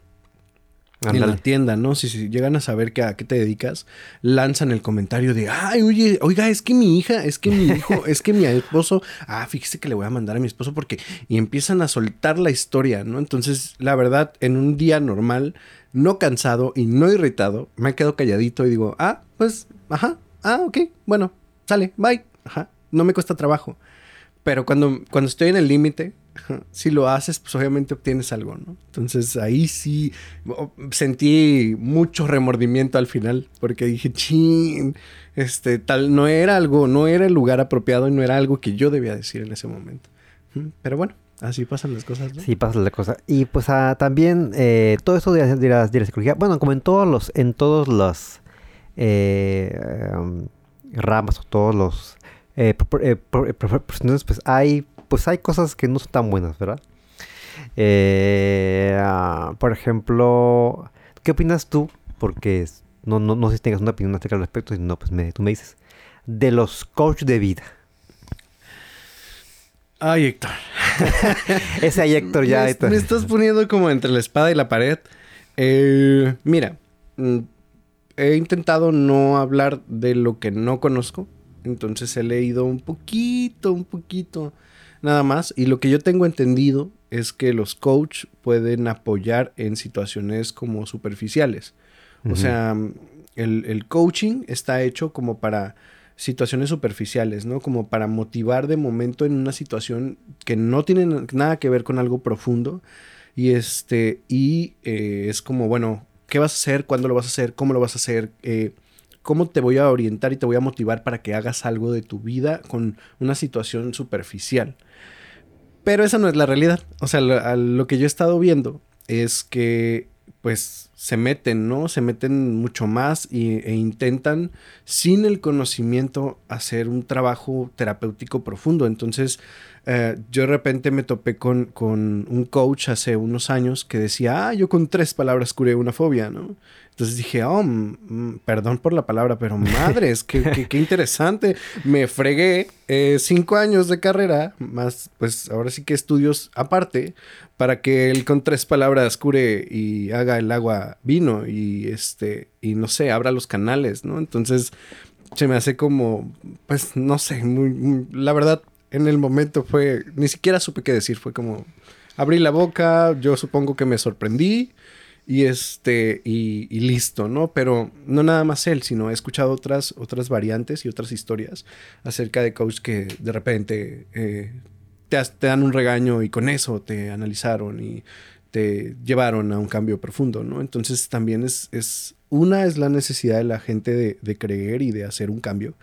[1.04, 1.34] En Ándale.
[1.34, 1.96] la tienda, ¿no?
[1.96, 3.86] Si, si llegan a saber que a qué te dedicas,
[4.22, 8.06] lanzan el comentario de, ay, oye, oiga, es que mi hija, es que mi hijo,
[8.08, 11.00] es que mi esposo, ah, fíjese que le voy a mandar a mi esposo porque,
[11.28, 13.20] y empiezan a soltar la historia, ¿no?
[13.20, 15.56] Entonces, la verdad, en un día normal,
[15.92, 20.78] no cansado y no irritado, me quedo calladito y digo, ah, pues, ajá, ah, ok,
[21.06, 21.32] bueno,
[21.68, 23.78] sale, bye, ajá, no me cuesta trabajo.
[24.44, 26.14] Pero cuando, cuando estoy en el límite,
[26.72, 28.76] si lo haces, pues obviamente obtienes algo, ¿no?
[28.88, 30.12] Entonces ahí sí
[30.92, 34.96] sentí mucho remordimiento al final, porque dije, chin,
[35.36, 38.76] este, tal, no era algo, no era el lugar apropiado y no era algo que
[38.76, 40.10] yo debía decir en ese momento.
[40.82, 42.32] Pero bueno, así pasan las cosas.
[42.38, 43.18] Sí, pasa la cosa.
[43.28, 46.82] Y pues ah, también eh, todo eso de, de la, de psicología, bueno, como en
[46.82, 48.42] todos los, en todos los
[48.96, 49.76] eh,
[50.14, 50.48] em,
[50.94, 52.18] ramas o todos los
[52.56, 56.80] eh, eh, eh, profesiones, pues hay, pues hay cosas que no son tan buenas, ¿verdad?
[57.76, 60.92] Eh, ah, por ejemplo,
[61.24, 61.90] ¿qué opinas tú?
[62.18, 62.66] Porque
[63.04, 65.32] no, no, no sé si tengas una opinión acerca al respecto, si no, pues me,
[65.32, 65.78] tú me dices.
[66.26, 67.64] De los coach de vida.
[70.00, 70.52] Ay, Héctor.
[71.82, 72.58] Ese ahí, Héctor, ya.
[72.60, 75.00] me, ahorita- me estás poniendo como entre la espada y la pared.
[75.58, 76.78] Eh, mira,
[77.18, 77.40] mm,
[78.18, 81.28] he intentado no hablar de lo que no conozco.
[81.64, 84.54] Entonces he leído un poquito, un poquito,
[85.02, 85.54] nada más.
[85.56, 90.86] Y lo que yo tengo entendido es que los coach pueden apoyar en situaciones como
[90.86, 91.74] superficiales.
[92.30, 92.74] O sea,
[93.36, 95.76] el, el coaching está hecho como para
[96.16, 97.60] situaciones superficiales, ¿no?
[97.60, 102.00] Como para motivar de momento en una situación que no tiene nada que ver con
[102.00, 102.82] algo profundo.
[103.36, 106.86] Y este, y eh, es como, bueno, ¿qué vas a hacer?
[106.86, 107.54] ¿Cuándo lo vas a hacer?
[107.54, 108.32] ¿Cómo lo vas a hacer?
[108.44, 108.74] Eh,
[109.24, 112.02] ¿Cómo te voy a orientar y te voy a motivar para que hagas algo de
[112.02, 114.76] tu vida con una situación superficial?
[115.84, 116.82] Pero esa no es la realidad.
[117.02, 120.10] O sea, lo, que yo he estado viendo es que,
[120.42, 121.90] pues, se meten, ¿no?
[121.90, 124.52] Se meten mucho más y, e intentan,
[124.86, 128.86] sin el conocimiento, hacer un trabajo terapéutico profundo.
[128.86, 129.38] Entonces,
[129.86, 134.48] eh, yo de repente me topé con, con, un coach hace unos años que decía,
[134.48, 136.56] ah, yo con tres palabras curé una fobia, ¿no?
[136.92, 137.66] Entonces dije, oh,
[138.46, 141.58] perdón por la palabra, pero madres, qué, qué, interesante.
[141.84, 147.16] Me fregué eh, cinco años de carrera, más pues ahora sí que estudios aparte,
[147.58, 152.76] para que él con tres palabras cure y haga el agua vino y este, y
[152.76, 154.20] no sé, abra los canales, ¿no?
[154.20, 154.72] Entonces
[155.36, 156.32] se me hace como,
[156.68, 161.18] pues no sé, muy, la verdad, en el momento fue, ni siquiera supe qué decir,
[161.18, 161.66] fue como,
[162.18, 164.72] abrí la boca, yo supongo que me sorprendí
[165.26, 167.54] y este y, listo, ¿no?
[167.54, 171.66] Pero no nada más él, sino he escuchado otras otras variantes y otras historias
[172.04, 174.52] acerca de coach que de repente eh,
[175.10, 178.04] te, te, dan un regaño y con eso te analizaron y
[178.54, 180.62] te llevaron a un cambio profundo, ¿no?
[180.62, 185.06] Entonces también es, una es la necesidad de la gente de, de creer y de
[185.06, 185.74] hacer un cambio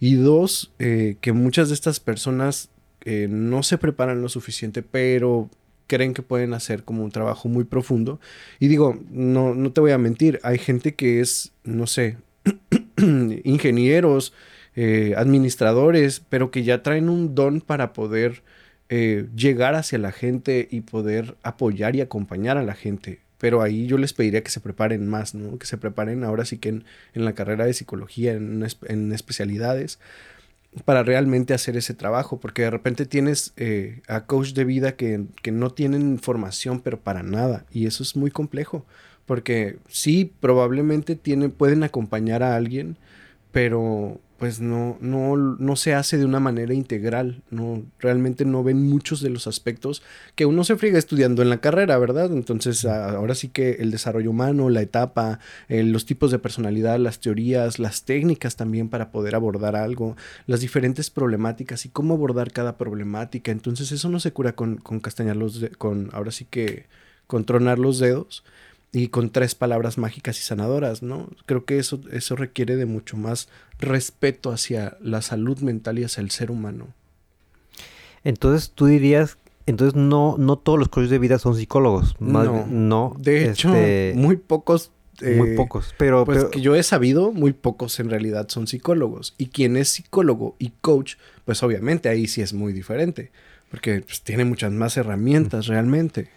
[0.00, 2.70] y dos eh, que muchas de estas personas
[3.04, 5.50] eh, no se preparan lo suficiente, pero
[5.86, 8.18] creen que pueden hacer como un trabajo muy profundo.
[8.58, 12.16] Y digo, no, no te voy a mentir, hay gente que es, no sé,
[13.44, 14.32] ingenieros,
[14.74, 18.42] eh, administradores, pero que ya traen un don para poder
[18.92, 23.20] eh, llegar hacia la gente y poder apoyar y acompañar a la gente.
[23.38, 25.58] Pero ahí yo les pediría que se preparen más, ¿no?
[25.58, 30.00] Que se preparen ahora sí que en, la carrera de psicología, en, especialidades,
[30.84, 35.24] para realmente hacer ese trabajo, porque de repente tienes eh, a coach de vida que,
[35.40, 38.84] que, no tienen formación, pero para nada, y eso es muy complejo,
[39.24, 41.16] porque sí, probablemente
[41.56, 42.96] pueden acompañar a alguien,
[43.52, 48.88] pero pues no, no, no se hace de una manera integral, no, realmente no ven
[48.88, 50.02] muchos de los aspectos
[50.34, 52.32] que uno se friega estudiando en la carrera, ¿verdad?
[52.32, 57.20] Entonces ahora sí que el desarrollo humano, la etapa, eh, los tipos de personalidad, las
[57.20, 62.78] teorías, las técnicas también para poder abordar algo, las diferentes problemáticas y cómo abordar cada
[62.78, 66.86] problemática, entonces eso no se cura con, con castañar los, con ahora sí que
[67.26, 68.42] con tronar los dedos,
[68.92, 71.28] y con tres palabras mágicas y sanadoras, ¿no?
[71.46, 73.48] Creo que eso, eso requiere de mucho más
[73.78, 76.88] respeto hacia la salud mental y hacia el ser humano.
[78.24, 82.16] Entonces tú dirías, entonces no, no todos los coaches de vida son psicólogos.
[82.20, 83.16] no, no.
[83.18, 84.90] De hecho, este, muy pocos.
[85.22, 86.24] muy pocos, pero...
[86.24, 89.34] Pues que yo he sabido, muy pocos en realidad son psicólogos.
[89.38, 93.30] Y quien es psicólogo y coach, pues obviamente ahí sí es muy diferente.
[93.70, 96.28] Porque pues, tiene muchas más herramientas realmente.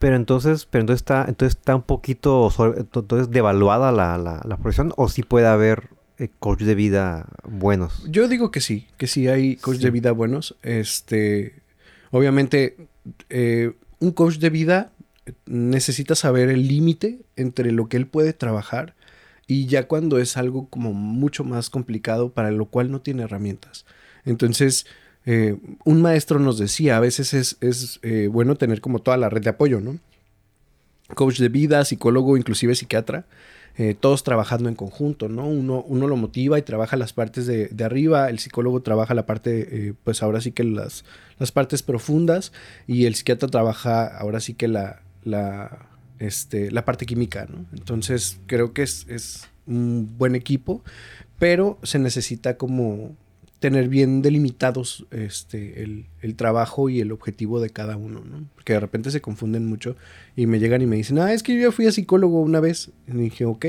[0.00, 5.10] Pero entonces, pero entonces está, entonces está un poquito entonces devaluada la, la, profesión, o
[5.10, 8.02] sí puede haber eh, coach de vida buenos.
[8.08, 10.56] Yo digo que sí, que sí hay coach de vida buenos.
[10.62, 11.60] Este,
[12.12, 12.78] obviamente,
[13.28, 14.92] eh, un coach de vida
[15.44, 18.94] necesita saber el límite entre lo que él puede trabajar
[19.46, 23.84] y ya cuando es algo como mucho más complicado para lo cual no tiene herramientas.
[24.24, 24.86] Entonces,
[25.26, 29.42] eh, un maestro nos decía, a veces es, eh, bueno tener como toda la red
[29.42, 29.98] de apoyo, ¿no?
[31.14, 33.26] Coach de vida, psicólogo, inclusive psiquiatra,
[33.76, 35.46] eh, todos trabajando en conjunto, ¿no?
[35.46, 39.94] Uno, uno lo motiva y trabaja las partes de, arriba, el psicólogo trabaja la parte,
[40.04, 41.04] pues ahora sí que las,
[41.38, 42.52] las partes profundas
[42.86, 47.66] y el psiquiatra trabaja ahora sí que la, la, este, la parte química, ¿no?
[47.72, 50.82] Entonces creo que es, es un buen equipo,
[51.38, 53.16] pero se necesita como
[53.60, 58.46] tener bien delimitados este, el, el, trabajo y el objetivo de cada uno, ¿no?
[58.54, 59.96] Porque de repente se confunden mucho
[60.34, 62.58] y me llegan y me dicen, ah, es que yo ya fui a psicólogo una
[62.58, 62.90] vez.
[63.06, 63.66] Y dije, ok,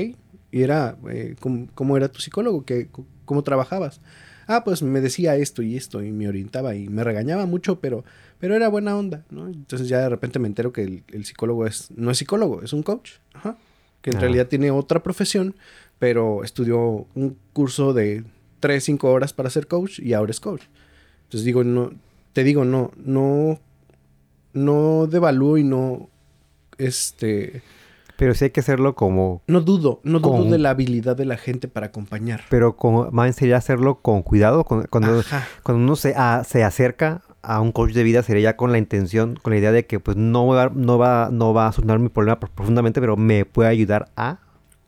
[0.50, 2.64] y era, eh, ¿cómo, era tu psicólogo?
[2.64, 2.88] ¿Qué,
[3.26, 4.00] ¿Cómo trabajabas?
[4.46, 8.02] Ah, pues me decía esto y esto y me orientaba y me regañaba mucho, pero,
[8.40, 9.46] pero era buena onda, ¿no?
[9.46, 12.72] Entonces ya de repente me entero que el, el psicólogo es, no es psicólogo, es
[12.72, 13.56] un coach, Ajá.
[14.00, 15.54] que en realidad tiene otra profesión,
[15.98, 18.24] pero estudió un curso de
[18.62, 20.62] 3, 5 horas para ser coach y ahora es coach.
[21.24, 21.90] Entonces digo, no,
[22.32, 23.58] te digo, no, no,
[24.52, 26.08] no devalúo y no,
[26.78, 27.62] este...
[28.16, 29.42] Pero sí hay que hacerlo como...
[29.48, 32.42] No dudo, no dudo de la habilidad de la gente para acompañar.
[32.50, 34.86] Pero como, más sería hacerlo con cuidado, cuando,
[35.62, 39.34] cuando uno se, se acerca a un coach de vida sería ya con la intención,
[39.42, 42.10] con la idea de que pues no va, no va, no va a solucionar mi
[42.10, 44.38] problema profundamente, pero me puede ayudar a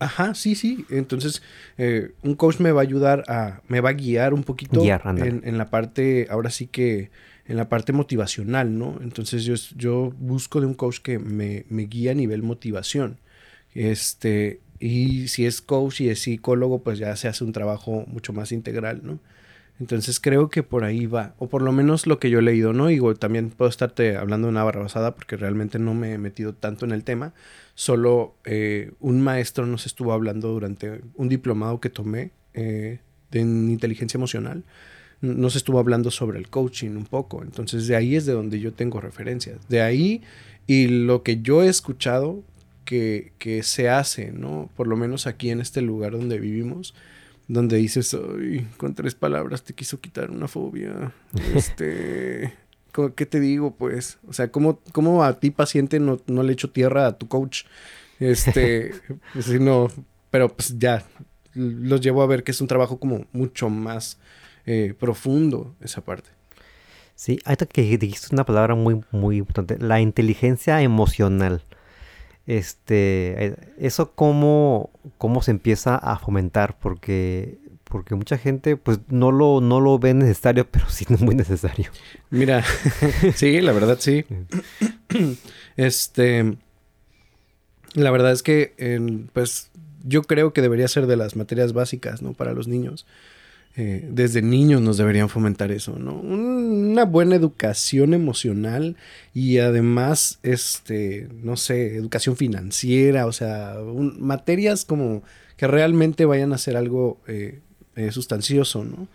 [0.05, 0.85] Ajá, sí, sí.
[0.91, 1.43] Entonces,
[1.79, 5.03] eh, un coach me va a ayudar a, me va a guiar un poquito Guiar,
[5.17, 7.11] en, en la parte, ahora sí que,
[7.47, 8.99] en la parte motivacional, ¿no?
[9.03, 13.19] Entonces yo, yo busco de un coach que me, me guíe a nivel motivación.
[13.75, 18.35] Este, y si es coach y es psicólogo, pues ya se hace un trabajo mucho
[18.35, 19.21] más integral, ¿no?
[19.81, 22.73] Entonces creo que por ahí va, o por lo menos lo que yo he leído,
[22.73, 22.91] ¿no?
[22.91, 26.85] Y también puedo estarte hablando de una barrabasada porque realmente no me he metido tanto
[26.85, 27.35] en el tema.
[27.75, 33.01] Solo eh, un maestro nos estuvo hablando durante un diplomado que tomé eh,
[33.33, 34.63] de en inteligencia emocional.
[35.21, 37.43] Nos estuvo hablando sobre el coaching un poco.
[37.43, 39.69] Entonces de ahí es de donde yo tengo referencias.
[39.69, 40.23] De ahí
[40.69, 42.45] y lo que yo he escuchado
[42.85, 44.71] que, que se hace, ¿no?
[44.77, 46.95] Por lo menos aquí en este lugar donde vivimos
[47.49, 51.13] donde dices, ay, con tres palabras te quiso quitar una fobia.
[51.55, 52.53] Este,
[52.93, 54.19] ¿cómo- ¿qué te digo, pues?
[54.27, 57.65] O sea, ¿cómo, cómo a ti, paciente, no, no le echo tierra a tu coach?
[58.21, 58.93] Este,
[59.33, 59.89] pues, sí, no,
[60.31, 61.05] pero pues ya,
[61.55, 64.19] los llevo a ver que es un trabajo como mucho más
[64.67, 66.31] eh, profundo esa parte.
[67.17, 71.63] Sí, ahorita que dijiste una palabra muy, muy importante, la inteligencia emocional.
[72.47, 74.91] Este, eh, eso cómo,
[75.25, 80.13] cómo se empieza a fomentar, porque, porque mucha gente pues no lo, no lo ve
[80.13, 81.91] necesario, pero sí es muy necesario.
[82.29, 82.63] Mira,
[83.35, 84.27] sí, la verdad sí.
[85.79, 86.59] Este,
[87.95, 88.75] la verdad es que,
[89.33, 89.71] pues,
[90.03, 92.35] yo creo que debería ser de las materias básicas, ¿no?
[92.35, 93.07] Para los niños.
[93.77, 96.15] Eh, desde niños nos deberían fomentar eso, ¿no?
[96.15, 98.97] Un- Una buena educación emocional
[99.33, 103.75] y además, este, no sé, educación financiera, o sea,
[104.19, 105.25] materias como
[105.57, 107.61] que realmente vayan a ser algo eh,
[107.97, 109.09] eh, sustancioso, ¿no?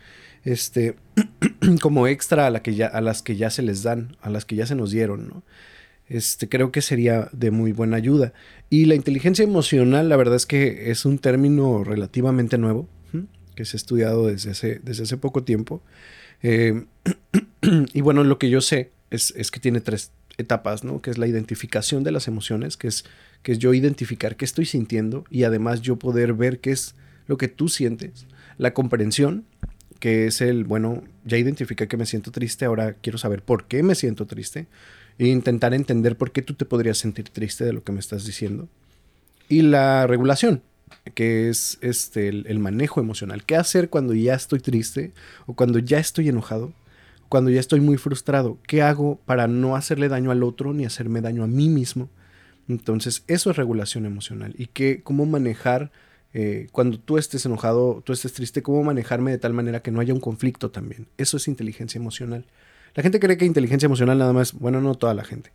[0.43, 0.95] Este,
[1.81, 4.43] como extra a, la que ya, a las que ya se les dan, a las
[4.43, 5.43] que ya se nos dieron, ¿no?
[6.09, 8.33] Este, creo que sería de muy buena ayuda.
[8.69, 12.89] Y la inteligencia emocional, la verdad es que es un término relativamente nuevo.
[13.59, 15.81] Que se ha estudiado desde hace, desde hace poco tiempo.
[16.43, 16.85] Eh,
[17.93, 21.01] y bueno, lo que yo sé es, es que tiene tres etapas, ¿no?
[21.01, 23.03] Que es la identificación de las emociones, que es,
[23.43, 26.95] que es yo identificar qué estoy sintiendo y además yo poder ver qué es
[27.27, 28.27] lo que tú sientes.
[28.57, 29.43] La comprensión,
[29.99, 33.83] que es el, bueno, ya identifiqué que me siento triste, ahora quiero saber por qué
[33.83, 34.67] me siento triste
[35.17, 38.25] e intentar entender por qué tú te podrías sentir triste de lo que me estás
[38.25, 38.69] diciendo.
[39.49, 40.61] Y la regulación,
[41.13, 43.45] que es este, el, manejo emocional.
[43.45, 45.13] ¿Qué hacer cuando ya estoy triste
[45.45, 46.73] o cuando ya estoy enojado?
[47.27, 51.21] Cuando ya estoy muy frustrado, ¿qué hago para no hacerle daño al otro ni hacerme
[51.21, 52.09] daño a mí mismo?
[52.67, 54.55] Entonces, eso es regulación emocional.
[54.57, 55.91] Y que, cómo manejar,
[56.33, 59.99] eh, cuando tú estés enojado, tú estés triste, cómo manejarme de tal manera que no
[59.99, 61.07] haya un conflicto también.
[61.17, 62.45] Eso es inteligencia emocional.
[62.95, 65.51] La gente cree que inteligencia emocional nada más, bueno, no toda la gente.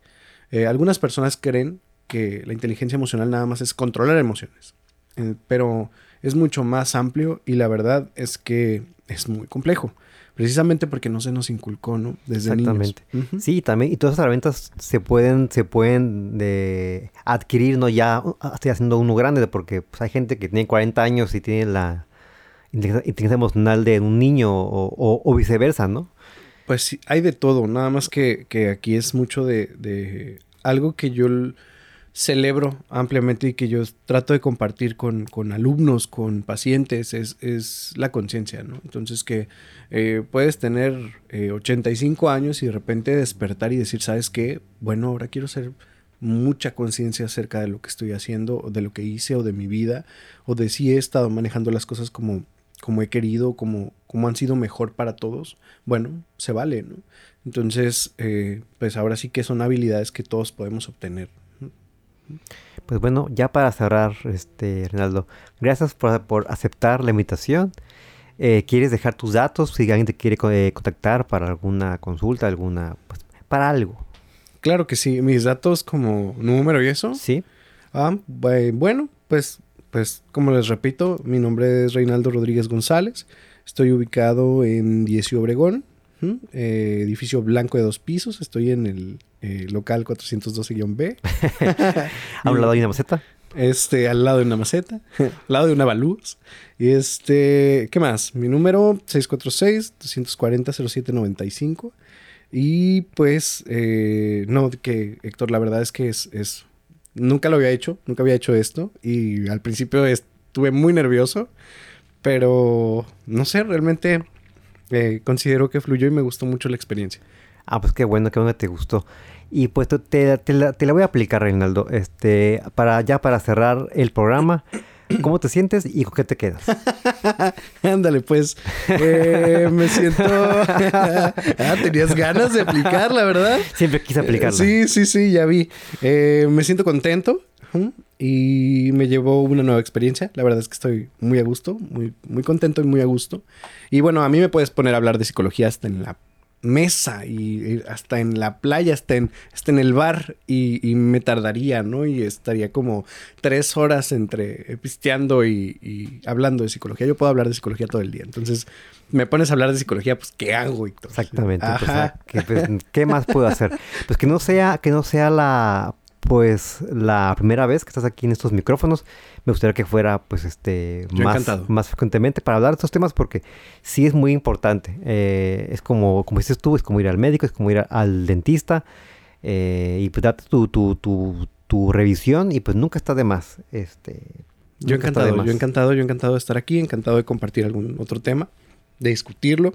[0.51, 4.75] Eh, algunas personas creen que la inteligencia emocional nada más es controlar emociones.
[5.17, 5.89] Eh, pero
[6.21, 9.93] es mucho más amplio y la verdad es que es muy complejo.
[10.33, 12.17] Precisamente porque no se nos inculcó, ¿no?
[12.25, 13.03] Desde Exactamente.
[13.13, 13.27] niños.
[13.31, 13.39] Ujú.
[13.39, 17.87] Sí, también, y todas esas herramientas se pueden, se pueden de, adquirir, ¿no?
[17.87, 21.39] Ya uh, estoy haciendo uno grande, porque pues, hay gente que tiene 40 años y
[21.39, 22.05] tiene la
[22.73, 26.09] inteligencia emocional de un niño o, o- o viceversa, ¿no?
[26.65, 30.95] Pues sí, hay de todo, nada más que, que aquí es mucho de, de algo
[30.95, 31.27] que yo
[32.15, 37.91] celebro ampliamente y que yo trato de compartir con, con alumnos, con pacientes, es, es
[37.97, 38.79] la conciencia, ¿no?
[38.85, 39.49] Entonces que
[39.91, 40.97] eh, puedes tener
[41.27, 44.61] eh, 85 años y de repente despertar y decir, ¿sabes qué?
[44.79, 45.73] Bueno, ahora quiero ser
[46.21, 49.51] mucha conciencia acerca de lo que estoy haciendo, o de lo que hice, o de
[49.51, 50.05] mi vida,
[50.45, 52.45] o de si he estado manejando las cosas como,
[52.79, 55.57] como he querido, como, como han sido mejor para todos.
[55.83, 56.95] Bueno, se vale, ¿no?
[57.45, 61.27] Entonces, eh, pues ahora sí que son habilidades que todos podemos obtener.
[62.85, 65.27] Pues bueno, ya para cerrar, este, Reinaldo,
[65.59, 67.71] gracias por, por aceptar la invitación.
[68.37, 72.97] Eh, ¿Quieres dejar tus datos si alguien te quiere eh, contactar para alguna consulta, alguna,
[73.07, 73.97] pues, para algo?
[74.59, 77.13] Claro que sí, mis datos como número y eso.
[77.15, 77.43] Sí.
[77.93, 79.59] Ah, bu- bueno, pues,
[79.89, 83.25] pues como les repito, mi nombre es Reinaldo Rodríguez González.
[83.65, 85.85] Estoy ubicado en 10 y Obregón,
[86.53, 88.39] Eh, edificio blanco de dos pisos.
[88.41, 91.17] Estoy en el eh, local 412-B.
[92.43, 93.21] A un lado hay una maceta.
[93.55, 96.37] Este, al lado de una maceta, al lado de una balús.
[96.77, 98.35] Y este, ¿qué más?
[98.35, 101.93] Mi número 646-240-0795.
[102.51, 106.65] Y pues, eh, no, que Héctor, la verdad es que es, es,
[107.13, 108.91] nunca lo había hecho, nunca había hecho esto.
[109.01, 111.49] Y al principio estuve muy nervioso,
[112.21, 114.23] pero no sé, realmente
[114.89, 117.21] eh, considero que fluyó y me gustó mucho la experiencia.
[117.65, 119.05] Ah, pues qué bueno, qué bueno que te gustó.
[119.51, 121.87] Y pues te, te- te la, te la voy a aplicar, Reinaldo.
[121.89, 124.63] Este, para, ya para cerrar el programa,
[125.21, 126.63] ¿Cómo te sientes y con qué te quedas?
[127.83, 128.57] Ándale, pues.
[128.87, 130.23] Eh, me siento.
[130.27, 131.33] ah,
[131.81, 133.59] tenías ganas de aplicarla, ¿verdad?
[133.75, 134.57] Siempre quise aplicarla.
[134.57, 135.69] Sí, sí, sí, ya vi.
[136.01, 137.41] Eh, me siento contento
[138.17, 140.31] y me llevó una nueva experiencia.
[140.33, 143.43] La verdad es que estoy muy a gusto, muy, muy contento y muy a gusto.
[143.89, 146.17] Y bueno, a mí me puedes poner a hablar de psicología hasta en la
[146.61, 150.95] mesa y, y hasta en la playa, hasta en, hasta en el bar y, y
[150.95, 152.05] me tardaría, ¿no?
[152.05, 153.05] Y estaría como
[153.39, 157.05] tres horas entre pisteando y, y hablando de psicología.
[157.07, 158.23] Yo puedo hablar de psicología todo el día.
[158.23, 158.67] Entonces,
[159.11, 160.87] me pones a hablar de psicología, pues, ¿qué hago?
[160.87, 161.67] Exactamente.
[162.31, 163.71] pues, pues, ¿Qué más puedo hacer?
[164.07, 165.95] Pues que no sea, que no sea la
[166.27, 169.05] pues la primera vez que estás aquí en estos micrófonos,
[169.45, 171.65] me gustaría que fuera pues este Yo más, encantado.
[171.67, 173.41] más frecuentemente para hablar de estos temas porque
[173.81, 174.97] sí es muy importante.
[175.03, 177.87] Eh, es como, como dices tú, es como ir al médico, es como ir a-
[177.89, 178.83] al dentista
[179.43, 183.57] eh, y pues date tu, tu, tu, tu revisión y pues nunca está de más.
[183.71, 184.21] Este,
[184.79, 188.49] Yo encantado, yo encantado, yo encantado de estar aquí, encantado de compartir algún otro tema,
[188.99, 189.73] de discutirlo.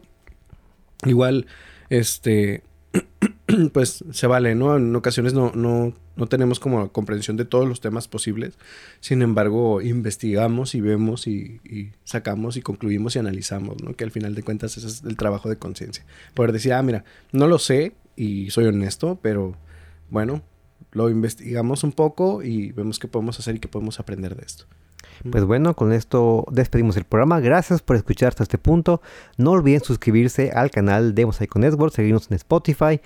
[1.06, 1.46] Igual,
[1.88, 2.62] este,
[3.72, 4.76] pues se vale, ¿no?
[4.76, 8.54] En ocasiones no, no, no tenemos como comprensión de todos los temas posibles.
[9.00, 11.60] Sin embargo, investigamos y vemos y,
[12.04, 13.94] sacamos y concluimos y analizamos, ¿no?
[13.94, 16.04] Que al final de cuentas ese es el trabajo de conciencia.
[16.34, 19.56] Poder decir, ah, mira, no lo sé y soy honesto, pero
[20.10, 20.42] bueno,
[20.92, 24.64] lo investigamos un poco y vemos qué podemos hacer y qué podemos aprender de esto.
[25.30, 27.40] Pues bueno, con esto despedimos el programa.
[27.40, 29.02] Gracias por escuchar hasta este punto.
[29.36, 33.00] No olviden suscribirse al canal de Mosaico Network, seguirnos en Spotify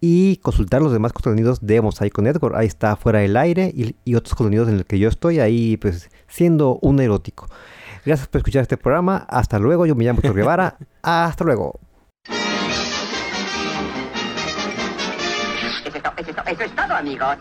[0.00, 2.56] y consultar los demás contenidos de Mosaico Network.
[2.56, 5.76] Ahí está fuera del aire y, y otros contenidos en los que yo estoy ahí
[5.76, 7.48] pues siendo un erótico.
[8.04, 9.26] Gracias por escuchar este programa.
[9.28, 9.84] Hasta luego.
[9.86, 10.76] Yo me llamo Héctor Guevara.
[11.02, 11.78] Hasta luego.
[15.84, 17.36] Eso es, to- eso es to- eso es todo, amigos.